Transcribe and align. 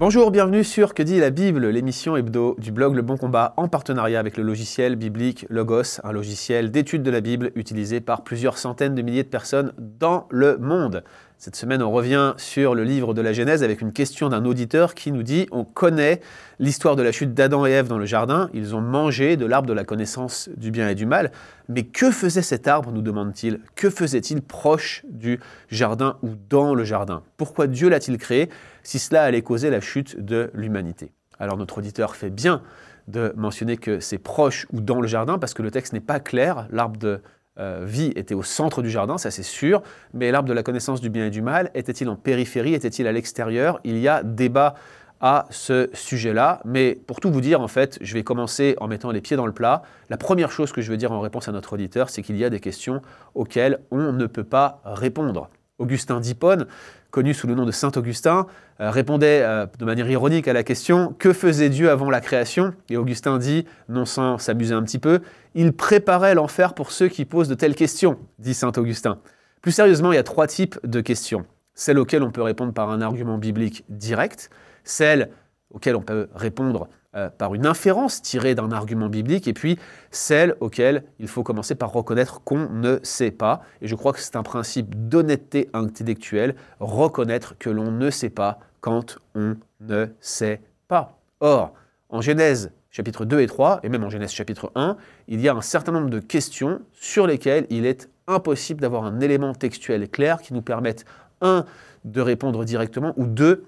Bonjour, 0.00 0.30
bienvenue 0.30 0.64
sur 0.64 0.94
Que 0.94 1.02
dit 1.02 1.20
la 1.20 1.28
Bible, 1.28 1.68
l'émission 1.68 2.16
hebdo 2.16 2.56
du 2.58 2.72
blog 2.72 2.94
Le 2.94 3.02
Bon 3.02 3.18
Combat 3.18 3.52
en 3.58 3.68
partenariat 3.68 4.18
avec 4.18 4.38
le 4.38 4.42
logiciel 4.42 4.96
biblique 4.96 5.44
Logos, 5.50 6.00
un 6.02 6.12
logiciel 6.12 6.70
d'étude 6.70 7.02
de 7.02 7.10
la 7.10 7.20
Bible 7.20 7.52
utilisé 7.54 8.00
par 8.00 8.24
plusieurs 8.24 8.56
centaines 8.56 8.94
de 8.94 9.02
milliers 9.02 9.24
de 9.24 9.28
personnes 9.28 9.74
dans 9.76 10.26
le 10.30 10.56
monde. 10.56 11.04
Cette 11.40 11.56
semaine, 11.56 11.82
on 11.82 11.90
revient 11.90 12.34
sur 12.36 12.74
le 12.74 12.84
livre 12.84 13.14
de 13.14 13.22
la 13.22 13.32
Genèse 13.32 13.62
avec 13.62 13.80
une 13.80 13.94
question 13.94 14.28
d'un 14.28 14.44
auditeur 14.44 14.94
qui 14.94 15.10
nous 15.10 15.22
dit 15.22 15.46
On 15.52 15.64
connaît 15.64 16.20
l'histoire 16.58 16.96
de 16.96 17.02
la 17.02 17.12
chute 17.12 17.32
d'Adam 17.32 17.64
et 17.64 17.70
Ève 17.70 17.88
dans 17.88 17.96
le 17.96 18.04
jardin, 18.04 18.50
ils 18.52 18.76
ont 18.76 18.82
mangé 18.82 19.38
de 19.38 19.46
l'arbre 19.46 19.66
de 19.66 19.72
la 19.72 19.84
connaissance 19.84 20.50
du 20.58 20.70
bien 20.70 20.90
et 20.90 20.94
du 20.94 21.06
mal. 21.06 21.32
Mais 21.70 21.84
que 21.84 22.10
faisait 22.10 22.42
cet 22.42 22.68
arbre, 22.68 22.92
nous 22.92 23.00
demande-t-il? 23.00 23.60
Que 23.74 23.88
faisait-il 23.88 24.42
proche 24.42 25.02
du 25.08 25.40
jardin 25.70 26.18
ou 26.22 26.32
dans 26.50 26.74
le 26.74 26.84
jardin? 26.84 27.22
Pourquoi 27.38 27.68
Dieu 27.68 27.88
l'a-t-il 27.88 28.18
créé 28.18 28.50
si 28.82 28.98
cela 28.98 29.22
allait 29.22 29.40
causer 29.40 29.70
la 29.70 29.80
chute 29.80 30.22
de 30.22 30.50
l'humanité? 30.52 31.10
Alors 31.38 31.56
notre 31.56 31.78
auditeur 31.78 32.16
fait 32.16 32.28
bien 32.28 32.60
de 33.08 33.32
mentionner 33.34 33.78
que 33.78 33.98
c'est 33.98 34.18
proche 34.18 34.66
ou 34.74 34.82
dans 34.82 35.00
le 35.00 35.08
jardin 35.08 35.38
parce 35.38 35.54
que 35.54 35.62
le 35.62 35.70
texte 35.70 35.94
n'est 35.94 36.00
pas 36.00 36.20
clair. 36.20 36.68
L'arbre 36.70 36.98
de 36.98 37.22
euh, 37.60 37.84
vie 37.84 38.12
était 38.16 38.34
au 38.34 38.42
centre 38.42 38.82
du 38.82 38.90
jardin, 38.90 39.18
ça 39.18 39.30
c'est 39.30 39.42
sûr, 39.42 39.82
mais 40.14 40.30
l'arbre 40.30 40.48
de 40.48 40.54
la 40.54 40.62
connaissance 40.62 41.00
du 41.00 41.10
bien 41.10 41.26
et 41.26 41.30
du 41.30 41.42
mal, 41.42 41.70
était-il 41.74 42.08
en 42.08 42.16
périphérie, 42.16 42.74
était-il 42.74 43.06
à 43.06 43.12
l'extérieur? 43.12 43.80
Il 43.84 43.98
y 43.98 44.08
a 44.08 44.22
débat 44.22 44.74
à 45.20 45.46
ce 45.50 45.90
sujet-là, 45.92 46.62
mais 46.64 46.94
pour 46.94 47.20
tout 47.20 47.30
vous 47.30 47.42
dire, 47.42 47.60
en 47.60 47.68
fait, 47.68 47.98
je 48.00 48.14
vais 48.14 48.24
commencer 48.24 48.74
en 48.80 48.88
mettant 48.88 49.10
les 49.10 49.20
pieds 49.20 49.36
dans 49.36 49.46
le 49.46 49.52
plat. 49.52 49.82
La 50.08 50.16
première 50.16 50.50
chose 50.50 50.72
que 50.72 50.80
je 50.80 50.90
veux 50.90 50.96
dire 50.96 51.12
en 51.12 51.20
réponse 51.20 51.46
à 51.46 51.52
notre 51.52 51.74
auditeur, 51.74 52.08
c'est 52.08 52.22
qu'il 52.22 52.38
y 52.38 52.44
a 52.44 52.50
des 52.50 52.60
questions 52.60 53.02
auxquelles 53.34 53.80
on 53.90 54.12
ne 54.12 54.26
peut 54.26 54.44
pas 54.44 54.80
répondre. 54.84 55.50
Augustin 55.80 56.20
d'Hippone, 56.20 56.66
connu 57.10 57.34
sous 57.34 57.48
le 57.48 57.54
nom 57.56 57.66
de 57.66 57.72
Saint 57.72 57.90
Augustin, 57.96 58.46
euh, 58.80 58.90
répondait 58.90 59.42
euh, 59.42 59.66
de 59.78 59.84
manière 59.84 60.08
ironique 60.08 60.46
à 60.46 60.52
la 60.52 60.62
question 60.62 61.14
Que 61.18 61.32
faisait 61.32 61.68
Dieu 61.68 61.90
avant 61.90 62.10
la 62.10 62.20
création? 62.20 62.74
Et 62.88 62.96
Augustin 62.96 63.38
dit, 63.38 63.66
non 63.88 64.04
sans 64.04 64.38
s'amuser 64.38 64.74
un 64.74 64.82
petit 64.82 64.98
peu, 64.98 65.20
Il 65.54 65.72
préparait 65.72 66.34
l'enfer 66.34 66.74
pour 66.74 66.92
ceux 66.92 67.08
qui 67.08 67.24
posent 67.24 67.48
de 67.48 67.54
telles 67.54 67.74
questions, 67.74 68.18
dit 68.38 68.54
Saint 68.54 68.72
Augustin. 68.76 69.18
Plus 69.62 69.72
sérieusement, 69.72 70.12
il 70.12 70.16
y 70.16 70.18
a 70.18 70.22
trois 70.22 70.46
types 70.46 70.78
de 70.84 71.00
questions. 71.00 71.44
Celles 71.74 71.98
auxquelles 71.98 72.22
on 72.22 72.30
peut 72.30 72.42
répondre 72.42 72.72
par 72.72 72.90
un 72.90 73.00
argument 73.00 73.38
biblique 73.38 73.84
direct, 73.88 74.50
celles 74.84 75.30
auxquelles 75.70 75.96
on 75.96 76.02
peut 76.02 76.28
répondre 76.34 76.88
euh, 77.16 77.28
par 77.28 77.54
une 77.54 77.66
inférence 77.66 78.22
tirée 78.22 78.54
d'un 78.54 78.70
argument 78.70 79.08
biblique, 79.08 79.48
et 79.48 79.52
puis 79.52 79.78
celle 80.12 80.54
auxquelles 80.60 81.02
il 81.18 81.26
faut 81.26 81.42
commencer 81.42 81.74
par 81.74 81.92
reconnaître 81.92 82.40
qu'on 82.44 82.68
ne 82.70 83.00
sait 83.02 83.32
pas. 83.32 83.62
Et 83.82 83.88
je 83.88 83.96
crois 83.96 84.12
que 84.12 84.20
c'est 84.20 84.36
un 84.36 84.44
principe 84.44 85.08
d'honnêteté 85.08 85.68
intellectuelle, 85.72 86.54
reconnaître 86.78 87.58
que 87.58 87.68
l'on 87.68 87.90
ne 87.90 88.10
sait 88.10 88.30
pas 88.30 88.60
quand 88.80 89.18
on 89.34 89.56
ne 89.80 90.06
sait 90.20 90.60
pas. 90.86 91.18
Or, 91.40 91.74
en 92.10 92.20
Genèse 92.20 92.70
chapitre 92.90 93.24
2 93.24 93.40
et 93.40 93.46
3, 93.46 93.80
et 93.82 93.88
même 93.88 94.04
en 94.04 94.10
Genèse 94.10 94.30
chapitre 94.30 94.70
1, 94.76 94.96
il 95.26 95.40
y 95.40 95.48
a 95.48 95.54
un 95.54 95.62
certain 95.62 95.90
nombre 95.90 96.10
de 96.10 96.20
questions 96.20 96.80
sur 96.92 97.26
lesquelles 97.26 97.66
il 97.70 97.86
est 97.86 98.08
impossible 98.28 98.80
d'avoir 98.80 99.04
un 99.04 99.18
élément 99.20 99.54
textuel 99.54 100.08
clair 100.08 100.40
qui 100.42 100.54
nous 100.54 100.62
permette, 100.62 101.04
un, 101.40 101.64
de 102.04 102.20
répondre 102.20 102.64
directement, 102.64 103.14
ou 103.16 103.26
deux, 103.26 103.64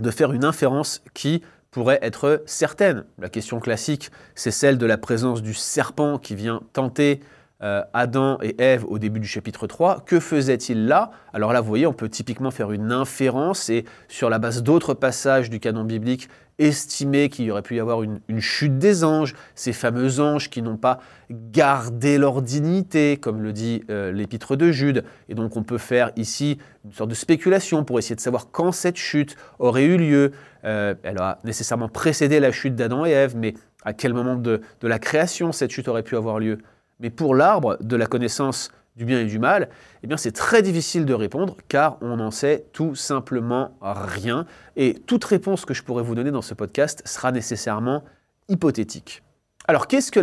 de 0.00 0.10
faire 0.10 0.32
une 0.32 0.44
inférence 0.44 1.02
qui 1.14 1.42
pourrait 1.72 1.98
être 2.02 2.42
certaine. 2.46 3.04
La 3.18 3.28
question 3.28 3.58
classique, 3.58 4.12
c'est 4.36 4.52
celle 4.52 4.78
de 4.78 4.86
la 4.86 4.98
présence 4.98 5.42
du 5.42 5.54
serpent 5.54 6.18
qui 6.18 6.36
vient 6.36 6.60
tenter 6.72 7.20
euh, 7.62 7.82
Adam 7.92 8.38
et 8.42 8.60
Ève 8.60 8.84
au 8.86 8.98
début 8.98 9.20
du 9.20 9.26
chapitre 9.26 9.66
3. 9.66 10.02
Que 10.04 10.20
faisait-il 10.20 10.86
là? 10.86 11.10
Alors 11.32 11.52
là, 11.52 11.60
vous 11.60 11.68
voyez, 11.68 11.86
on 11.86 11.92
peut 11.92 12.08
typiquement 12.08 12.50
faire 12.50 12.72
une 12.72 12.92
inférence 12.92 13.68
et 13.70 13.84
sur 14.08 14.30
la 14.30 14.38
base 14.38 14.62
d'autres 14.62 14.94
passages 14.94 15.48
du 15.48 15.60
canon 15.60 15.84
biblique, 15.84 16.28
estimer 16.58 17.28
qu'il 17.28 17.46
y 17.46 17.50
aurait 17.50 17.62
pu 17.62 17.76
y 17.76 17.80
avoir 17.80 18.02
une, 18.02 18.20
chute 18.38 18.78
des 18.78 19.04
anges, 19.04 19.34
ces 19.54 19.72
fameux 19.72 20.20
anges 20.20 20.50
qui 20.50 20.62
n'ont 20.62 20.76
pas 20.76 21.00
gardé 21.30 22.18
leur 22.18 22.42
dignité, 22.42 23.16
comme 23.16 23.42
le 23.42 23.52
dit 23.52 23.84
euh, 23.90 24.12
l'épître 24.12 24.56
de 24.56 24.70
Jude. 24.70 25.04
Et 25.28 25.34
donc 25.34 25.56
on 25.56 25.62
peut 25.62 25.78
faire 25.78 26.12
ici 26.16 26.58
une 26.84 26.92
sorte 26.92 27.10
de 27.10 27.14
spéculation 27.14 27.84
pour 27.84 27.98
essayer 27.98 28.16
de 28.16 28.20
savoir 28.20 28.50
quand 28.50 28.72
cette 28.72 28.96
chute 28.96 29.36
aurait 29.58 29.84
eu 29.84 29.96
lieu. 29.96 30.32
Euh, 30.64 30.94
elle 31.02 31.18
a 31.18 31.40
nécessairement 31.44 31.88
précédé 31.88 32.38
la 32.38 32.52
chute 32.52 32.74
d'Adam 32.74 33.06
et 33.06 33.10
Ève, 33.10 33.36
mais 33.36 33.54
à 33.84 33.92
quel 33.92 34.12
moment 34.14 34.36
de 34.36 34.60
la 34.82 34.98
création 34.98 35.52
cette 35.52 35.70
chute 35.70 35.88
aurait 35.88 36.04
pu 36.04 36.16
avoir 36.16 36.38
lieu? 36.38 36.58
Mais 37.02 37.10
pour 37.10 37.34
l'arbre 37.34 37.76
de 37.80 37.96
la 37.96 38.06
connaissance 38.06 38.70
du 38.96 39.04
bien 39.04 39.20
et 39.20 39.24
du 39.24 39.40
mal, 39.40 39.68
eh 40.04 40.16
c'est 40.16 40.30
très 40.30 40.62
difficile 40.62 41.04
de 41.04 41.14
répondre 41.14 41.56
car 41.66 41.98
on 42.00 42.16
n'en 42.16 42.30
sait 42.30 42.66
tout 42.72 42.94
simplement 42.94 43.76
rien 43.80 44.46
et 44.76 44.94
toute 44.94 45.24
réponse 45.24 45.64
que 45.64 45.74
je 45.74 45.82
pourrais 45.82 46.04
vous 46.04 46.14
donner 46.14 46.30
dans 46.30 46.42
ce 46.42 46.54
podcast 46.54 47.02
sera 47.04 47.32
nécessairement 47.32 48.04
hypothétique. 48.48 49.24
Alors 49.66 49.88
qu'est-ce 49.88 50.12
que 50.12 50.20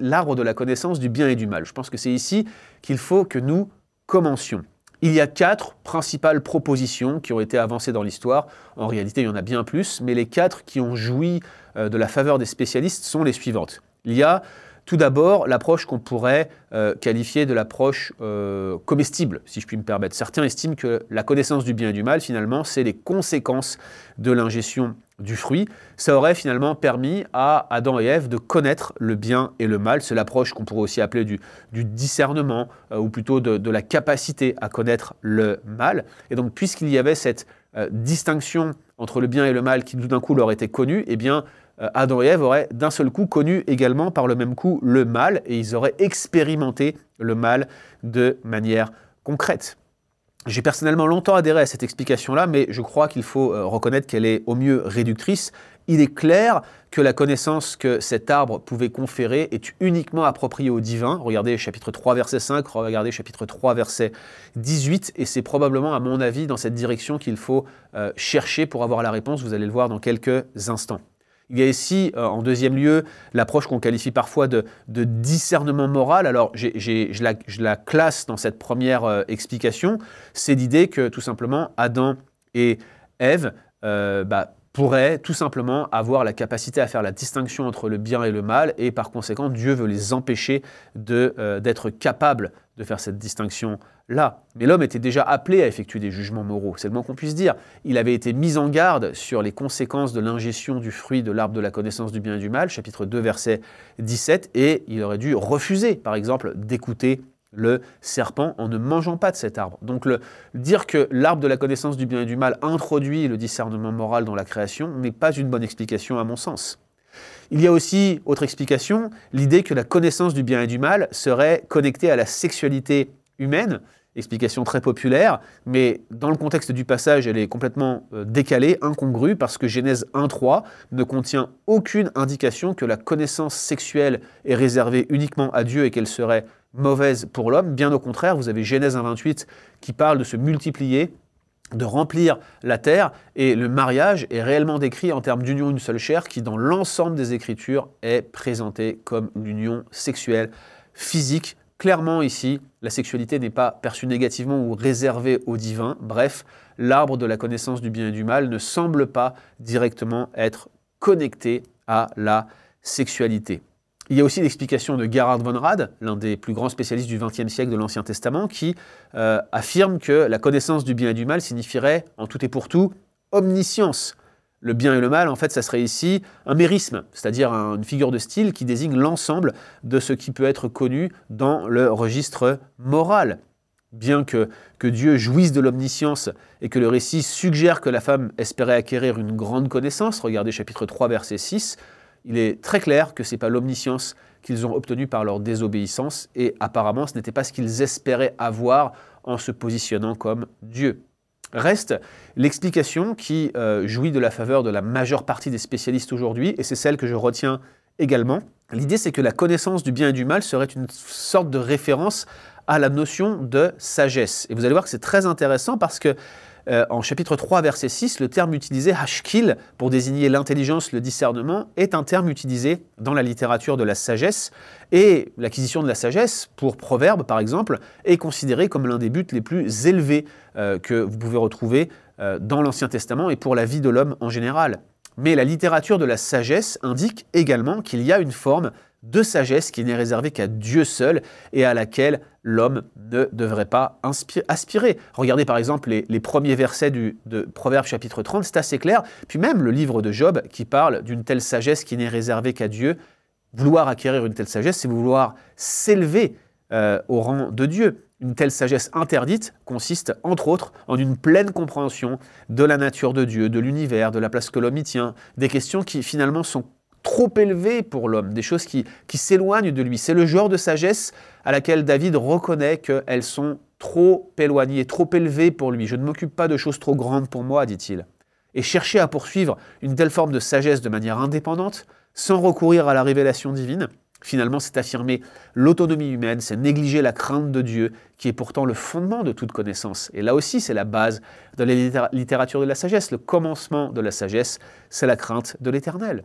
l'arbre 0.00 0.34
de 0.34 0.42
la 0.42 0.54
connaissance 0.54 1.00
du 1.00 1.10
bien 1.10 1.28
et 1.28 1.36
du 1.36 1.46
mal? 1.46 1.66
Je 1.66 1.72
pense 1.72 1.90
que 1.90 1.98
c'est 1.98 2.12
ici 2.12 2.48
qu'il 2.80 2.98
faut 2.98 3.26
que 3.26 3.38
nous 3.38 3.68
commencions. 4.06 4.64
Il 5.02 5.12
y 5.12 5.20
a 5.20 5.26
quatre 5.26 5.74
principales 5.82 6.42
propositions 6.42 7.20
qui 7.20 7.34
ont 7.34 7.40
été 7.40 7.58
avancées 7.58 7.92
dans 7.92 8.04
l'histoire. 8.04 8.46
En 8.76 8.86
réalité, 8.86 9.22
il 9.22 9.24
y 9.24 9.28
en 9.28 9.34
a 9.34 9.42
bien 9.42 9.64
plus, 9.64 10.00
mais 10.00 10.14
les 10.14 10.26
quatre 10.26 10.64
qui 10.64 10.80
ont 10.80 10.94
joui 10.94 11.40
euh, 11.76 11.88
de 11.88 11.98
la 11.98 12.06
faveur 12.06 12.38
des 12.38 12.46
spécialistes 12.46 13.04
sont 13.04 13.24
les 13.24 13.32
suivantes. 13.32 13.82
Il 14.04 14.14
y 14.14 14.22
a 14.22 14.42
tout 14.84 14.96
d'abord, 14.96 15.46
l'approche 15.46 15.86
qu'on 15.86 15.98
pourrait 15.98 16.48
euh, 16.72 16.94
qualifier 16.94 17.46
de 17.46 17.54
l'approche 17.54 18.12
euh, 18.20 18.78
comestible, 18.84 19.40
si 19.44 19.60
je 19.60 19.66
puis 19.66 19.76
me 19.76 19.82
permettre. 19.82 20.16
Certains 20.16 20.42
estiment 20.42 20.74
que 20.74 21.04
la 21.08 21.22
connaissance 21.22 21.64
du 21.64 21.72
bien 21.72 21.90
et 21.90 21.92
du 21.92 22.02
mal, 22.02 22.20
finalement, 22.20 22.64
c'est 22.64 22.82
les 22.82 22.94
conséquences 22.94 23.78
de 24.18 24.32
l'ingestion 24.32 24.96
du 25.20 25.36
fruit. 25.36 25.68
Ça 25.96 26.16
aurait 26.16 26.34
finalement 26.34 26.74
permis 26.74 27.24
à 27.32 27.68
Adam 27.70 28.00
et 28.00 28.06
Ève 28.06 28.28
de 28.28 28.38
connaître 28.38 28.92
le 28.98 29.14
bien 29.14 29.52
et 29.60 29.68
le 29.68 29.78
mal. 29.78 30.02
C'est 30.02 30.16
l'approche 30.16 30.52
qu'on 30.52 30.64
pourrait 30.64 30.82
aussi 30.82 31.00
appeler 31.00 31.24
du, 31.24 31.38
discernement, 31.72 32.68
euh, 32.90 32.98
ou 32.98 33.08
plutôt 33.08 33.40
de, 33.40 33.58
de, 33.58 33.70
la 33.70 33.82
capacité 33.82 34.56
à 34.60 34.68
connaître 34.68 35.14
le 35.20 35.60
mal. 35.64 36.04
Et 36.30 36.34
donc, 36.34 36.52
puisqu'il 36.52 36.88
y 36.88 36.98
avait 36.98 37.14
cette 37.14 37.46
distinction 37.90 38.74
entre 38.98 39.22
le 39.22 39.28
bien 39.28 39.46
et 39.46 39.52
le 39.54 39.62
mal 39.62 39.82
qui 39.84 39.96
tout 39.96 40.06
d'un 40.06 40.20
coup 40.20 40.34
leur 40.34 40.52
était 40.52 40.68
connue, 40.68 41.04
eh 41.06 41.16
bien, 41.16 41.44
Adam 41.94 42.22
et 42.22 42.26
Ève 42.26 42.42
auraient 42.42 42.68
d'un 42.72 42.90
seul 42.90 43.10
coup 43.10 43.26
connu 43.26 43.64
également 43.66 44.10
par 44.10 44.26
le 44.26 44.34
même 44.34 44.54
coup 44.54 44.78
le 44.82 45.04
mal 45.04 45.42
et 45.46 45.58
ils 45.58 45.74
auraient 45.74 45.94
expérimenté 45.98 46.96
le 47.18 47.34
mal 47.34 47.68
de 48.02 48.38
manière 48.44 48.92
concrète. 49.24 49.76
J'ai 50.46 50.62
personnellement 50.62 51.06
longtemps 51.06 51.36
adhéré 51.36 51.60
à 51.60 51.66
cette 51.66 51.84
explication-là, 51.84 52.48
mais 52.48 52.66
je 52.68 52.82
crois 52.82 53.06
qu'il 53.06 53.22
faut 53.22 53.54
euh, 53.54 53.64
reconnaître 53.64 54.08
qu'elle 54.08 54.24
est 54.24 54.42
au 54.46 54.56
mieux 54.56 54.82
réductrice. 54.84 55.52
Il 55.86 56.00
est 56.00 56.12
clair 56.12 56.62
que 56.90 57.00
la 57.00 57.12
connaissance 57.12 57.76
que 57.76 58.00
cet 58.00 58.28
arbre 58.28 58.58
pouvait 58.58 58.90
conférer 58.90 59.48
est 59.52 59.72
uniquement 59.78 60.24
appropriée 60.24 60.68
au 60.68 60.80
divin. 60.80 61.14
Regardez 61.22 61.56
chapitre 61.58 61.92
3 61.92 62.14
verset 62.14 62.40
5, 62.40 62.66
regardez 62.66 63.12
chapitre 63.12 63.46
3 63.46 63.74
verset 63.74 64.10
18, 64.56 65.12
et 65.14 65.26
c'est 65.26 65.42
probablement 65.42 65.94
à 65.94 66.00
mon 66.00 66.20
avis 66.20 66.48
dans 66.48 66.56
cette 66.56 66.74
direction 66.74 67.18
qu'il 67.18 67.36
faut 67.36 67.64
euh, 67.94 68.12
chercher 68.16 68.66
pour 68.66 68.82
avoir 68.82 69.04
la 69.04 69.12
réponse. 69.12 69.42
Vous 69.42 69.54
allez 69.54 69.66
le 69.66 69.72
voir 69.72 69.88
dans 69.88 70.00
quelques 70.00 70.44
instants. 70.68 71.00
Il 71.50 71.58
y 71.58 71.62
a 71.62 71.66
ici, 71.66 72.12
euh, 72.16 72.24
en 72.24 72.42
deuxième 72.42 72.76
lieu, 72.76 73.04
l'approche 73.34 73.66
qu'on 73.66 73.80
qualifie 73.80 74.10
parfois 74.10 74.48
de, 74.48 74.64
discernement 74.88 75.88
moral. 75.88 76.26
Alors, 76.26 76.50
je, 76.54 77.22
la, 77.62 77.76
classe 77.76 78.26
dans 78.26 78.36
cette 78.36 78.58
première 78.58 79.04
euh, 79.04 79.22
explication. 79.28 79.98
C'est 80.32 80.54
l'idée 80.54 80.88
que, 80.88 81.08
tout 81.08 81.20
simplement, 81.20 81.70
Adam 81.76 82.16
et 82.54 82.78
Ève 83.18 83.52
euh, 83.84 84.24
bah, 84.24 84.54
pourraient 84.72 85.18
tout 85.18 85.34
simplement 85.34 85.88
avoir 85.90 86.24
la 86.24 86.32
capacité 86.32 86.80
à 86.80 86.86
faire 86.86 87.02
la 87.02 87.12
distinction 87.12 87.66
entre 87.66 87.88
le 87.88 87.98
bien 87.98 88.24
et 88.24 88.30
le 88.30 88.42
mal, 88.42 88.72
et 88.78 88.90
par 88.90 89.10
conséquent, 89.10 89.50
Dieu 89.50 89.74
veut 89.74 89.86
les 89.86 90.12
empêcher 90.12 90.62
d'être 90.94 91.90
capables 91.90 92.52
de 92.78 92.84
faire 92.84 93.00
cette 93.00 93.18
distinction 93.18 93.78
là. 94.08 94.44
Mais 94.56 94.64
l'homme 94.64 94.82
était 94.82 94.98
déjà 94.98 95.22
appelé 95.22 95.62
à 95.62 95.66
effectuer 95.66 96.00
des 96.00 96.10
jugements 96.10 96.42
moraux, 96.42 96.74
c'est 96.78 96.88
le 96.88 96.94
moins 96.94 97.02
qu'on 97.02 97.14
puisse 97.14 97.34
dire. 97.34 97.54
Il 97.84 97.98
avait 97.98 98.14
été 98.14 98.32
mis 98.32 98.56
en 98.56 98.70
garde 98.70 99.12
sur 99.12 99.42
les 99.42 99.52
conséquences 99.52 100.14
de 100.14 100.20
l'ingestion 100.20 100.80
du 100.80 100.90
fruit 100.90 101.22
de 101.22 101.32
l'arbre 101.32 101.54
de 101.54 101.60
la 101.60 101.70
connaissance 101.70 102.10
du 102.10 102.20
bien 102.20 102.36
et 102.36 102.38
du 102.38 102.48
mal, 102.48 102.70
chapitre 102.70 103.04
2, 103.04 103.18
verset 103.18 103.60
17, 103.98 104.50
et 104.54 104.84
il 104.88 105.02
aurait 105.02 105.18
dû 105.18 105.34
refuser, 105.34 105.96
par 105.96 106.14
exemple, 106.14 106.54
d'écouter 106.56 107.20
le 107.52 107.82
serpent 108.00 108.54
en 108.58 108.68
ne 108.68 108.78
mangeant 108.78 109.16
pas 109.16 109.30
de 109.30 109.36
cet 109.36 109.58
arbre. 109.58 109.78
Donc 109.82 110.06
le, 110.06 110.20
dire 110.54 110.86
que 110.86 111.08
l'arbre 111.10 111.42
de 111.42 111.48
la 111.48 111.56
connaissance 111.56 111.96
du 111.96 112.06
bien 112.06 112.22
et 112.22 112.26
du 112.26 112.36
mal 112.36 112.58
introduit 112.62 113.28
le 113.28 113.36
discernement 113.36 113.92
moral 113.92 114.24
dans 114.24 114.34
la 114.34 114.44
création 114.44 114.88
n'est 114.98 115.12
pas 115.12 115.32
une 115.32 115.48
bonne 115.48 115.62
explication 115.62 116.18
à 116.18 116.24
mon 116.24 116.36
sens. 116.36 116.78
Il 117.50 117.60
y 117.60 117.66
a 117.66 117.72
aussi, 117.72 118.20
autre 118.24 118.42
explication, 118.42 119.10
l'idée 119.34 119.62
que 119.62 119.74
la 119.74 119.84
connaissance 119.84 120.32
du 120.32 120.42
bien 120.42 120.62
et 120.62 120.66
du 120.66 120.78
mal 120.78 121.08
serait 121.10 121.64
connectée 121.68 122.10
à 122.10 122.16
la 122.16 122.24
sexualité 122.24 123.10
humaine, 123.38 123.80
explication 124.16 124.64
très 124.64 124.80
populaire, 124.80 125.40
mais 125.66 126.00
dans 126.10 126.30
le 126.30 126.36
contexte 126.36 126.72
du 126.72 126.84
passage, 126.84 127.26
elle 127.26 127.36
est 127.36 127.48
complètement 127.48 128.06
euh, 128.12 128.24
décalée, 128.24 128.78
incongrue, 128.82 129.36
parce 129.36 129.58
que 129.58 129.68
Genèse 129.68 130.06
1.3 130.14 130.62
ne 130.92 131.02
contient 131.02 131.50
aucune 131.66 132.10
indication 132.14 132.74
que 132.74 132.84
la 132.84 132.96
connaissance 132.96 133.54
sexuelle 133.54 134.20
est 134.44 134.54
réservée 134.54 135.06
uniquement 135.10 135.50
à 135.50 135.64
Dieu 135.64 135.84
et 135.84 135.90
qu'elle 135.90 136.06
serait 136.06 136.44
mauvaise 136.74 137.26
pour 137.32 137.50
l'homme. 137.50 137.74
Bien 137.74 137.92
au 137.92 137.98
contraire, 137.98 138.36
vous 138.36 138.48
avez 138.48 138.64
Genèse 138.64 138.96
1.28 138.96 139.46
qui 139.80 139.92
parle 139.92 140.18
de 140.18 140.24
se 140.24 140.36
multiplier 140.36 141.14
de 141.74 141.84
remplir 141.84 142.38
la 142.62 142.78
terre, 142.78 143.12
et 143.36 143.54
le 143.54 143.68
mariage 143.68 144.26
est 144.30 144.42
réellement 144.42 144.78
décrit 144.78 145.12
en 145.12 145.20
termes 145.20 145.42
d'union 145.42 145.68
d'une 145.68 145.78
seule 145.78 145.98
chair, 145.98 146.24
qui 146.28 146.42
dans 146.42 146.56
l'ensemble 146.56 147.16
des 147.16 147.32
Écritures 147.32 147.88
est 148.02 148.22
présenté 148.22 149.00
comme 149.04 149.30
l'union 149.34 149.84
sexuelle, 149.90 150.50
physique. 150.94 151.56
Clairement 151.78 152.22
ici, 152.22 152.60
la 152.80 152.90
sexualité 152.90 153.38
n'est 153.38 153.50
pas 153.50 153.72
perçue 153.72 154.06
négativement 154.06 154.60
ou 154.60 154.74
réservée 154.74 155.40
au 155.46 155.56
divin. 155.56 155.96
Bref, 156.00 156.44
l'arbre 156.78 157.16
de 157.16 157.26
la 157.26 157.36
connaissance 157.36 157.80
du 157.80 157.90
bien 157.90 158.08
et 158.08 158.12
du 158.12 158.24
mal 158.24 158.48
ne 158.48 158.58
semble 158.58 159.06
pas 159.06 159.34
directement 159.58 160.28
être 160.36 160.68
connecté 161.00 161.62
à 161.88 162.08
la 162.16 162.46
sexualité. 162.82 163.62
Il 164.12 164.18
y 164.18 164.20
a 164.20 164.24
aussi 164.24 164.42
l'explication 164.42 164.98
de 164.98 165.10
Gerhard 165.10 165.42
von 165.42 165.58
Rad, 165.58 165.90
l'un 166.02 166.16
des 166.16 166.36
plus 166.36 166.52
grands 166.52 166.68
spécialistes 166.68 167.08
du 167.08 167.18
XXe 167.18 167.50
siècle 167.50 167.72
de 167.72 167.76
l'Ancien 167.78 168.02
Testament, 168.02 168.46
qui 168.46 168.74
euh, 169.14 169.40
affirme 169.52 169.98
que 169.98 170.12
la 170.12 170.38
connaissance 170.38 170.84
du 170.84 170.92
bien 170.92 171.08
et 171.08 171.14
du 171.14 171.24
mal 171.24 171.40
signifierait, 171.40 172.04
en 172.18 172.26
tout 172.26 172.44
et 172.44 172.48
pour 172.48 172.68
tout, 172.68 172.92
omniscience. 173.30 174.14
Le 174.60 174.74
bien 174.74 174.94
et 174.94 175.00
le 175.00 175.08
mal, 175.08 175.28
en 175.28 175.34
fait, 175.34 175.50
ça 175.50 175.62
serait 175.62 175.80
ici 175.80 176.20
un 176.44 176.54
mérisme, 176.54 177.04
c'est-à-dire 177.14 177.54
une 177.54 177.84
figure 177.84 178.10
de 178.10 178.18
style 178.18 178.52
qui 178.52 178.66
désigne 178.66 178.96
l'ensemble 178.96 179.54
de 179.82 179.98
ce 179.98 180.12
qui 180.12 180.30
peut 180.30 180.44
être 180.44 180.68
connu 180.68 181.10
dans 181.30 181.66
le 181.66 181.90
registre 181.90 182.60
moral. 182.78 183.38
Bien 183.92 184.24
que, 184.24 184.50
que 184.78 184.88
Dieu 184.88 185.16
jouisse 185.16 185.52
de 185.52 185.60
l'omniscience 185.62 186.28
et 186.60 186.68
que 186.68 186.78
le 186.78 186.88
récit 186.88 187.22
suggère 187.22 187.80
que 187.80 187.88
la 187.88 188.02
femme 188.02 188.30
espérait 188.36 188.74
acquérir 188.74 189.18
une 189.18 189.34
grande 189.34 189.70
connaissance, 189.70 190.20
regardez 190.20 190.52
chapitre 190.52 190.84
3, 190.84 191.08
verset 191.08 191.38
6, 191.38 191.78
il 192.24 192.38
est 192.38 192.62
très 192.62 192.80
clair 192.80 193.14
que 193.14 193.24
ce 193.24 193.34
n'est 193.34 193.38
pas 193.38 193.48
l'omniscience 193.48 194.14
qu'ils 194.42 194.66
ont 194.66 194.74
obtenue 194.74 195.06
par 195.06 195.24
leur 195.24 195.40
désobéissance, 195.40 196.28
et 196.34 196.54
apparemment 196.60 197.06
ce 197.06 197.14
n'était 197.14 197.32
pas 197.32 197.44
ce 197.44 197.52
qu'ils 197.52 197.82
espéraient 197.82 198.34
avoir 198.38 198.92
en 199.24 199.38
se 199.38 199.52
positionnant 199.52 200.14
comme 200.14 200.46
Dieu. 200.62 201.02
Reste 201.52 201.94
l'explication 202.34 203.14
qui 203.14 203.50
euh, 203.56 203.86
jouit 203.86 204.10
de 204.10 204.18
la 204.18 204.30
faveur 204.30 204.62
de 204.62 204.70
la 204.70 204.82
majeure 204.82 205.24
partie 205.24 205.50
des 205.50 205.58
spécialistes 205.58 206.12
aujourd'hui, 206.12 206.54
et 206.58 206.62
c'est 206.62 206.76
celle 206.76 206.96
que 206.96 207.06
je 207.06 207.14
retiens 207.14 207.60
également. 207.98 208.40
L'idée 208.72 208.96
c'est 208.96 209.12
que 209.12 209.20
la 209.20 209.32
connaissance 209.32 209.82
du 209.82 209.92
bien 209.92 210.08
et 210.08 210.12
du 210.12 210.24
mal 210.24 210.42
serait 210.42 210.64
une 210.64 210.86
sorte 210.88 211.50
de 211.50 211.58
référence 211.58 212.26
à 212.66 212.78
la 212.78 212.88
notion 212.88 213.36
de 213.36 213.72
sagesse. 213.78 214.46
Et 214.50 214.54
vous 214.54 214.64
allez 214.64 214.72
voir 214.72 214.84
que 214.84 214.90
c'est 214.90 214.98
très 214.98 215.26
intéressant 215.26 215.78
parce 215.78 215.98
que 215.98 216.16
euh, 216.68 216.86
en 216.90 217.02
chapitre 217.02 217.34
3, 217.34 217.60
verset 217.62 217.88
6, 217.88 218.20
le 218.20 218.28
terme 218.28 218.54
utilisé 218.54 218.92
hashkil 218.92 219.56
pour 219.78 219.90
désigner 219.90 220.28
l'intelligence, 220.28 220.92
le 220.92 221.00
discernement, 221.00 221.68
est 221.76 221.94
un 221.94 222.04
terme 222.04 222.28
utilisé 222.28 222.84
dans 222.98 223.14
la 223.14 223.22
littérature 223.22 223.76
de 223.76 223.84
la 223.84 223.94
sagesse. 223.94 224.52
Et 224.92 225.32
l'acquisition 225.38 225.82
de 225.82 225.88
la 225.88 225.94
sagesse, 225.94 226.50
pour 226.56 226.76
Proverbe 226.76 227.24
par 227.24 227.40
exemple, 227.40 227.78
est 228.04 228.16
considérée 228.16 228.68
comme 228.68 228.86
l'un 228.86 228.98
des 228.98 229.10
buts 229.10 229.26
les 229.32 229.40
plus 229.40 229.86
élevés 229.86 230.24
euh, 230.56 230.78
que 230.78 230.94
vous 230.94 231.18
pouvez 231.18 231.38
retrouver 231.38 231.88
euh, 232.20 232.38
dans 232.38 232.62
l'Ancien 232.62 232.88
Testament 232.88 233.30
et 233.30 233.36
pour 233.36 233.56
la 233.56 233.64
vie 233.64 233.80
de 233.80 233.88
l'homme 233.88 234.16
en 234.20 234.30
général. 234.30 234.80
Mais 235.16 235.34
la 235.34 235.44
littérature 235.44 235.98
de 235.98 236.04
la 236.04 236.16
sagesse 236.16 236.78
indique 236.82 237.26
également 237.34 237.82
qu'il 237.82 238.02
y 238.02 238.12
a 238.12 238.18
une 238.18 238.32
forme 238.32 238.70
de 239.02 239.22
sagesse 239.22 239.70
qui 239.70 239.84
n'est 239.84 239.96
réservée 239.96 240.30
qu'à 240.30 240.46
Dieu 240.46 240.84
seul 240.84 241.22
et 241.52 241.64
à 241.64 241.74
laquelle 241.74 242.20
l'homme 242.42 242.82
ne 243.10 243.28
devrait 243.32 243.66
pas 243.66 244.00
aspirer. 244.48 244.98
Regardez 245.14 245.44
par 245.44 245.56
exemple 245.56 245.90
les, 245.90 246.20
premiers 246.20 246.54
versets 246.54 246.90
du, 246.90 247.18
de 247.26 247.42
Proverbe 247.42 247.86
chapitre 247.86 248.22
30, 248.22 248.44
c'est 248.44 248.56
assez 248.56 248.78
clair. 248.78 249.02
Puis 249.28 249.38
même 249.38 249.62
le 249.62 249.70
livre 249.70 250.02
de 250.02 250.12
Job 250.12 250.42
qui 250.50 250.64
parle 250.64 251.02
d'une 251.02 251.24
telle 251.24 251.40
sagesse 251.40 251.84
qui 251.84 251.96
n'est 251.96 252.08
réservée 252.08 252.52
qu'à 252.52 252.68
Dieu. 252.68 252.96
Vouloir 253.54 253.86
acquérir 253.86 254.24
une 254.24 254.32
telle 254.32 254.48
sagesse, 254.48 254.78
c'est 254.78 254.88
vouloir 254.88 255.34
s'élever 255.56 256.36
euh, 256.72 257.02
au 257.08 257.20
rang 257.20 257.50
de 257.50 257.66
Dieu. 257.66 258.08
Une 258.18 258.34
telle 258.34 258.50
sagesse 258.50 258.88
interdite 258.94 259.52
consiste, 259.66 260.14
entre 260.22 260.48
autres, 260.48 260.72
en 260.88 260.96
une 260.96 261.18
pleine 261.18 261.50
compréhension 261.50 262.18
de 262.48 262.64
la 262.64 262.78
nature 262.78 263.12
de 263.12 263.24
Dieu, 263.24 263.50
de 263.50 263.58
l'univers, 263.58 264.10
de 264.10 264.18
la 264.18 264.30
place 264.30 264.48
que 264.48 264.58
l'homme 264.58 264.78
y 264.78 264.84
tient, 264.84 265.14
des 265.36 265.48
questions 265.48 265.82
qui 265.82 266.02
finalement 266.02 266.44
sont 266.44 266.64
trop 267.02 267.32
élevées 267.36 267.82
pour 267.82 268.08
l'homme, 268.08 268.32
des 268.32 268.42
choses 268.42 268.64
qui, 268.64 268.84
qui 269.06 269.18
s'éloignent 269.18 269.72
de 269.72 269.82
lui. 269.82 269.98
C'est 269.98 270.14
le 270.14 270.26
genre 270.26 270.48
de 270.48 270.56
sagesse 270.56 271.12
à 271.44 271.52
laquelle 271.52 271.84
David 271.84 272.16
reconnaît 272.16 272.78
qu'elles 272.78 273.22
sont 273.22 273.58
trop 273.78 274.32
éloignées, 274.38 274.84
trop 274.84 275.08
élevées 275.12 275.50
pour 275.50 275.72
lui. 275.72 275.86
Je 275.86 275.96
ne 275.96 276.04
m'occupe 276.04 276.34
pas 276.34 276.48
de 276.48 276.56
choses 276.56 276.78
trop 276.78 276.94
grandes 276.94 277.28
pour 277.28 277.42
moi, 277.42 277.66
dit-il. 277.66 278.06
Et 278.54 278.62
chercher 278.62 279.00
à 279.00 279.08
poursuivre 279.08 279.56
une 279.80 279.96
telle 279.96 280.10
forme 280.10 280.30
de 280.30 280.38
sagesse 280.38 280.80
de 280.80 280.88
manière 280.88 281.18
indépendante, 281.18 281.86
sans 282.14 282.40
recourir 282.40 282.86
à 282.86 282.94
la 282.94 283.02
révélation 283.02 283.52
divine, 283.52 283.88
finalement 284.22 284.60
c'est 284.60 284.76
affirmer 284.76 285.22
l'autonomie 285.54 286.10
humaine, 286.10 286.40
c'est 286.40 286.56
négliger 286.56 287.02
la 287.02 287.12
crainte 287.12 287.50
de 287.50 287.62
Dieu, 287.62 287.92
qui 288.18 288.28
est 288.28 288.32
pourtant 288.32 288.64
le 288.64 288.74
fondement 288.74 289.24
de 289.24 289.32
toute 289.32 289.50
connaissance. 289.50 290.10
Et 290.14 290.22
là 290.22 290.34
aussi 290.34 290.60
c'est 290.60 290.74
la 290.74 290.84
base 290.84 291.20
de 291.56 291.64
la 291.64 292.08
littérature 292.12 292.60
de 292.60 292.66
la 292.66 292.74
sagesse. 292.74 293.10
Le 293.10 293.18
commencement 293.18 293.90
de 293.90 294.00
la 294.00 294.10
sagesse, 294.10 294.58
c'est 294.90 295.06
la 295.06 295.16
crainte 295.16 295.56
de 295.60 295.70
l'éternel. 295.70 296.22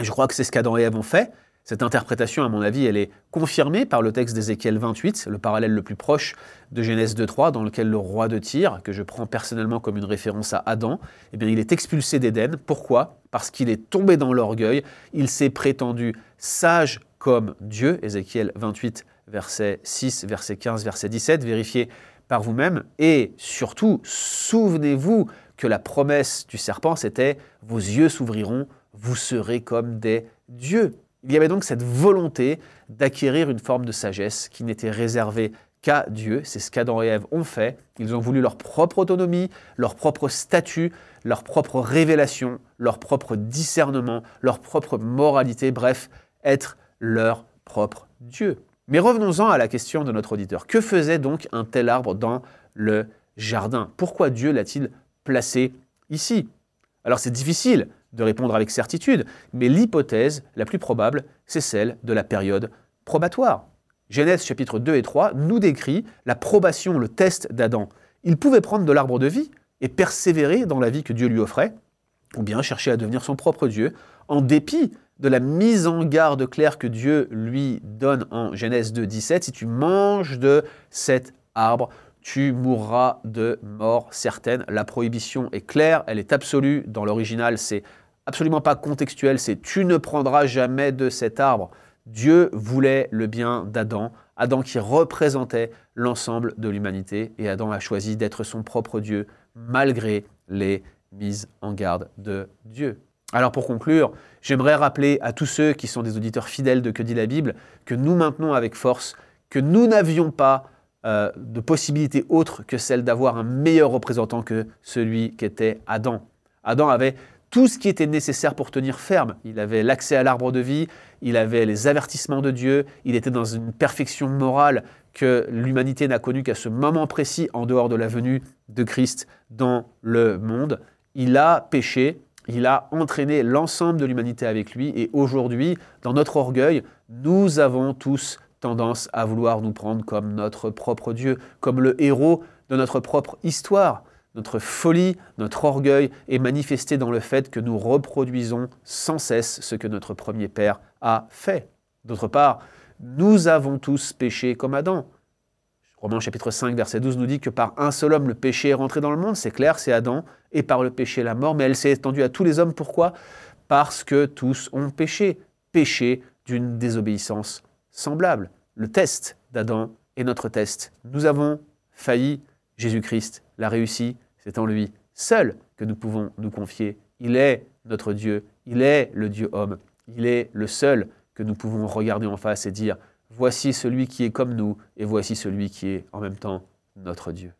Je 0.00 0.10
crois 0.10 0.26
que 0.26 0.34
c'est 0.34 0.44
ce 0.44 0.50
qu'Adam 0.50 0.76
et 0.78 0.82
Ève 0.82 0.96
ont 0.96 1.02
fait. 1.02 1.32
Cette 1.64 1.82
interprétation, 1.82 2.42
à 2.42 2.48
mon 2.48 2.60
avis, 2.60 2.86
elle 2.86 2.96
est 2.96 3.10
confirmée 3.30 3.86
par 3.86 4.02
le 4.02 4.10
texte 4.10 4.34
d'Ézéchiel 4.34 4.78
28, 4.78 5.26
le 5.30 5.38
parallèle 5.38 5.72
le 5.72 5.82
plus 5.82 5.94
proche 5.94 6.34
de 6.72 6.82
Genèse 6.82 7.14
2.3, 7.14 7.52
dans 7.52 7.62
lequel 7.62 7.88
le 7.88 7.98
roi 7.98 8.26
de 8.26 8.38
Tyr, 8.38 8.80
que 8.82 8.90
je 8.90 9.02
prends 9.02 9.26
personnellement 9.26 9.78
comme 9.78 9.96
une 9.96 10.04
référence 10.04 10.54
à 10.54 10.62
Adam, 10.66 10.98
eh 11.32 11.36
bien, 11.36 11.48
il 11.48 11.60
est 11.60 11.70
expulsé 11.70 12.18
d'Éden. 12.18 12.56
Pourquoi? 12.66 13.20
Parce 13.30 13.50
qu'il 13.50 13.68
est 13.68 13.90
tombé 13.90 14.16
dans 14.16 14.32
l'orgueil, 14.32 14.82
il 15.12 15.28
s'est 15.28 15.50
prétendu 15.50 16.16
sage 16.36 17.00
comme 17.18 17.54
Dieu, 17.60 18.04
Ézéchiel 18.04 18.50
28, 18.56 19.04
verset 19.28 19.78
6, 19.84 20.24
verset 20.24 20.56
15, 20.56 20.82
verset 20.82 21.08
17, 21.10 21.44
vérifiez 21.44 21.88
par 22.26 22.42
vous-même, 22.42 22.82
et 22.98 23.34
surtout, 23.36 24.00
souvenez-vous 24.02 25.28
que 25.56 25.68
la 25.68 25.78
promesse 25.78 26.46
du 26.48 26.58
serpent, 26.58 26.96
c'était 26.96 27.38
«vos 27.62 27.78
yeux 27.78 28.08
s'ouvriront, 28.08 28.66
vous 28.92 29.16
serez 29.16 29.60
comme 29.60 29.98
des 29.98 30.26
dieux. 30.48 30.94
Il 31.24 31.32
y 31.32 31.36
avait 31.36 31.48
donc 31.48 31.64
cette 31.64 31.82
volonté 31.82 32.58
d'acquérir 32.88 33.48
une 33.50 33.58
forme 33.58 33.84
de 33.84 33.92
sagesse 33.92 34.48
qui 34.48 34.64
n'était 34.64 34.90
réservée 34.90 35.52
qu'à 35.82 36.06
Dieu. 36.08 36.42
C'est 36.44 36.58
ce 36.58 36.70
qu'Adam 36.70 37.02
et 37.02 37.06
Ève 37.06 37.26
ont 37.30 37.44
fait. 37.44 37.78
Ils 37.98 38.14
ont 38.14 38.20
voulu 38.20 38.40
leur 38.40 38.56
propre 38.56 38.98
autonomie, 38.98 39.50
leur 39.76 39.94
propre 39.94 40.28
statut, 40.28 40.92
leur 41.24 41.44
propre 41.44 41.80
révélation, 41.80 42.58
leur 42.78 42.98
propre 42.98 43.36
discernement, 43.36 44.22
leur 44.40 44.58
propre 44.58 44.98
moralité, 44.98 45.70
bref, 45.70 46.10
être 46.44 46.76
leur 46.98 47.44
propre 47.64 48.08
Dieu. 48.20 48.58
Mais 48.88 48.98
revenons-en 48.98 49.48
à 49.48 49.58
la 49.58 49.68
question 49.68 50.04
de 50.04 50.12
notre 50.12 50.32
auditeur. 50.32 50.66
Que 50.66 50.80
faisait 50.80 51.18
donc 51.18 51.48
un 51.52 51.64
tel 51.64 51.88
arbre 51.88 52.14
dans 52.14 52.42
le 52.74 53.06
jardin? 53.36 53.90
Pourquoi 53.96 54.30
Dieu 54.30 54.52
l'a-t-il 54.52 54.90
placé 55.24 55.72
ici? 56.10 56.48
Alors 57.04 57.18
c'est 57.18 57.30
difficile 57.30 57.88
de 58.12 58.22
répondre 58.22 58.54
avec 58.54 58.70
certitude, 58.70 59.24
mais 59.52 59.68
l'hypothèse 59.68 60.42
la 60.56 60.64
plus 60.64 60.78
probable, 60.78 61.24
c'est 61.46 61.60
celle 61.60 61.96
de 62.02 62.12
la 62.12 62.24
période 62.24 62.70
probatoire. 63.04 63.66
Genèse 64.10 64.44
chapitre 64.44 64.78
2 64.78 64.96
et 64.96 65.02
3 65.02 65.32
nous 65.34 65.58
décrit 65.58 66.04
la 66.26 66.34
probation, 66.34 66.98
le 66.98 67.08
test 67.08 67.52
d'Adam. 67.52 67.88
Il 68.24 68.36
pouvait 68.36 68.60
prendre 68.60 68.84
de 68.84 68.92
l'arbre 68.92 69.18
de 69.18 69.26
vie 69.26 69.50
et 69.80 69.88
persévérer 69.88 70.66
dans 70.66 70.80
la 70.80 70.90
vie 70.90 71.02
que 71.02 71.12
Dieu 71.12 71.28
lui 71.28 71.38
offrait, 71.38 71.74
ou 72.36 72.42
bien 72.42 72.62
chercher 72.62 72.90
à 72.90 72.96
devenir 72.96 73.24
son 73.24 73.36
propre 73.36 73.68
Dieu, 73.68 73.94
en 74.28 74.40
dépit 74.40 74.92
de 75.18 75.28
la 75.28 75.40
mise 75.40 75.86
en 75.86 76.04
garde 76.04 76.48
claire 76.48 76.78
que 76.78 76.86
Dieu 76.86 77.28
lui 77.30 77.80
donne 77.82 78.26
en 78.30 78.54
Genèse 78.54 78.92
2, 78.92 79.06
17, 79.06 79.44
si 79.44 79.52
tu 79.52 79.66
manges 79.66 80.38
de 80.38 80.64
cet 80.90 81.32
arbre, 81.54 81.88
tu 82.20 82.52
mourras 82.52 83.20
de 83.24 83.58
mort 83.62 84.08
certaine. 84.12 84.64
La 84.68 84.84
prohibition 84.84 85.48
est 85.52 85.66
claire, 85.66 86.04
elle 86.06 86.18
est 86.18 86.32
absolue. 86.32 86.84
Dans 86.86 87.04
l'original, 87.04 87.58
c'est 87.58 87.82
absolument 88.26 88.60
pas 88.60 88.74
contextuel, 88.76 89.38
c'est 89.38 89.60
tu 89.60 89.84
ne 89.84 89.96
prendras 89.96 90.46
jamais 90.46 90.92
de 90.92 91.10
cet 91.10 91.40
arbre. 91.40 91.70
Dieu 92.06 92.50
voulait 92.52 93.08
le 93.10 93.26
bien 93.26 93.64
d'Adam, 93.64 94.12
Adam 94.36 94.62
qui 94.62 94.78
représentait 94.78 95.70
l'ensemble 95.94 96.54
de 96.56 96.68
l'humanité, 96.68 97.32
et 97.38 97.48
Adam 97.48 97.70
a 97.70 97.78
choisi 97.78 98.16
d'être 98.16 98.44
son 98.44 98.62
propre 98.62 99.00
Dieu 99.00 99.26
malgré 99.54 100.24
les 100.48 100.82
mises 101.12 101.48
en 101.60 101.72
garde 101.72 102.08
de 102.18 102.48
Dieu. 102.64 103.00
Alors 103.32 103.52
pour 103.52 103.66
conclure, 103.66 104.12
j'aimerais 104.42 104.74
rappeler 104.74 105.18
à 105.22 105.32
tous 105.32 105.46
ceux 105.46 105.72
qui 105.72 105.86
sont 105.86 106.02
des 106.02 106.16
auditeurs 106.16 106.48
fidèles 106.48 106.82
de 106.82 106.90
Que 106.90 107.02
dit 107.02 107.14
la 107.14 107.26
Bible 107.26 107.54
que 107.84 107.94
nous 107.94 108.14
maintenons 108.14 108.52
avec 108.52 108.74
force 108.74 109.16
que 109.48 109.58
nous 109.58 109.86
n'avions 109.86 110.30
pas 110.30 110.70
euh, 111.04 111.30
de 111.36 111.60
possibilité 111.60 112.24
autre 112.28 112.62
que 112.66 112.78
celle 112.78 113.04
d'avoir 113.04 113.36
un 113.36 113.42
meilleur 113.42 113.90
représentant 113.90 114.42
que 114.42 114.66
celui 114.82 115.34
qu'était 115.36 115.80
Adam. 115.86 116.26
Adam 116.62 116.88
avait 116.88 117.16
tout 117.52 117.68
ce 117.68 117.78
qui 117.78 117.90
était 117.90 118.06
nécessaire 118.06 118.54
pour 118.54 118.70
tenir 118.70 118.98
ferme. 118.98 119.36
Il 119.44 119.60
avait 119.60 119.82
l'accès 119.82 120.16
à 120.16 120.22
l'arbre 120.22 120.52
de 120.52 120.58
vie, 120.58 120.88
il 121.20 121.36
avait 121.36 121.66
les 121.66 121.86
avertissements 121.86 122.40
de 122.40 122.50
Dieu, 122.50 122.86
il 123.04 123.14
était 123.14 123.30
dans 123.30 123.44
une 123.44 123.72
perfection 123.72 124.26
morale 124.26 124.84
que 125.12 125.46
l'humanité 125.50 126.08
n'a 126.08 126.18
connue 126.18 126.42
qu'à 126.42 126.54
ce 126.54 126.70
moment 126.70 127.06
précis 127.06 127.50
en 127.52 127.66
dehors 127.66 127.90
de 127.90 127.94
la 127.94 128.08
venue 128.08 128.42
de 128.70 128.82
Christ 128.84 129.28
dans 129.50 129.84
le 130.00 130.38
monde. 130.38 130.80
Il 131.14 131.36
a 131.36 131.68
péché, 131.70 132.22
il 132.48 132.64
a 132.64 132.88
entraîné 132.90 133.42
l'ensemble 133.42 134.00
de 134.00 134.06
l'humanité 134.06 134.46
avec 134.46 134.74
lui 134.74 134.88
et 134.96 135.10
aujourd'hui, 135.12 135.76
dans 136.00 136.14
notre 136.14 136.36
orgueil, 136.36 136.82
nous 137.10 137.58
avons 137.58 137.92
tous 137.92 138.40
tendance 138.60 139.10
à 139.12 139.26
vouloir 139.26 139.60
nous 139.60 139.72
prendre 139.72 140.02
comme 140.06 140.32
notre 140.32 140.70
propre 140.70 141.12
Dieu, 141.12 141.38
comme 141.60 141.82
le 141.82 142.02
héros 142.02 142.42
de 142.70 142.76
notre 142.76 142.98
propre 142.98 143.36
histoire. 143.42 144.04
Notre 144.34 144.58
folie, 144.58 145.16
notre 145.38 145.64
orgueil 145.64 146.10
est 146.28 146.38
manifesté 146.38 146.96
dans 146.96 147.10
le 147.10 147.20
fait 147.20 147.50
que 147.50 147.60
nous 147.60 147.78
reproduisons 147.78 148.68
sans 148.82 149.18
cesse 149.18 149.60
ce 149.60 149.74
que 149.74 149.88
notre 149.88 150.14
premier 150.14 150.48
Père 150.48 150.80
a 151.00 151.26
fait. 151.28 151.68
D'autre 152.04 152.28
part, 152.28 152.60
nous 153.00 153.48
avons 153.48 153.78
tous 153.78 154.12
péché 154.12 154.54
comme 154.54 154.74
Adam. 154.74 155.06
Romains 155.98 156.20
chapitre 156.20 156.50
5, 156.50 156.74
verset 156.74 156.98
12 156.98 157.16
nous 157.16 157.26
dit 157.26 157.40
que 157.40 157.50
par 157.50 157.74
un 157.76 157.90
seul 157.90 158.12
homme 158.12 158.26
le 158.26 158.34
péché 158.34 158.70
est 158.70 158.74
rentré 158.74 159.00
dans 159.00 159.10
le 159.10 159.16
monde, 159.16 159.36
c'est 159.36 159.50
clair, 159.50 159.78
c'est 159.78 159.92
Adam, 159.92 160.24
et 160.50 160.62
par 160.62 160.82
le 160.82 160.90
péché 160.90 161.22
la 161.22 161.34
mort, 161.34 161.54
mais 161.54 161.64
elle 161.64 161.76
s'est 161.76 161.92
étendue 161.92 162.22
à 162.22 162.28
tous 162.28 162.42
les 162.42 162.58
hommes. 162.58 162.74
Pourquoi? 162.74 163.12
Parce 163.68 164.02
que 164.02 164.26
tous 164.26 164.68
ont 164.72 164.90
péché, 164.90 165.40
péché 165.70 166.22
d'une 166.44 166.78
désobéissance 166.78 167.62
semblable. 167.90 168.50
Le 168.74 168.88
test 168.88 169.36
d'Adam 169.52 169.90
est 170.16 170.24
notre 170.24 170.48
test. 170.48 170.92
Nous 171.04 171.24
avons 171.24 171.60
failli, 171.92 172.42
Jésus-Christ 172.76 173.44
l'a 173.62 173.68
réussi, 173.68 174.16
c'est 174.38 174.58
en 174.58 174.66
lui 174.66 174.92
seul 175.14 175.56
que 175.76 175.84
nous 175.84 175.94
pouvons 175.94 176.30
nous 176.36 176.50
confier. 176.50 176.98
Il 177.20 177.36
est 177.36 177.64
notre 177.84 178.12
Dieu, 178.12 178.44
il 178.66 178.82
est 178.82 179.10
le 179.14 179.28
Dieu 179.28 179.48
homme, 179.52 179.78
il 180.08 180.26
est 180.26 180.50
le 180.52 180.66
seul 180.66 181.08
que 181.34 181.44
nous 181.44 181.54
pouvons 181.54 181.86
regarder 181.86 182.26
en 182.26 182.36
face 182.36 182.66
et 182.66 182.72
dire, 182.72 182.96
voici 183.30 183.72
celui 183.72 184.08
qui 184.08 184.24
est 184.24 184.30
comme 184.30 184.54
nous 184.54 184.76
et 184.96 185.04
voici 185.04 185.36
celui 185.36 185.70
qui 185.70 185.88
est 185.88 186.04
en 186.12 186.20
même 186.20 186.36
temps 186.36 186.64
notre 186.96 187.30
Dieu. 187.30 187.52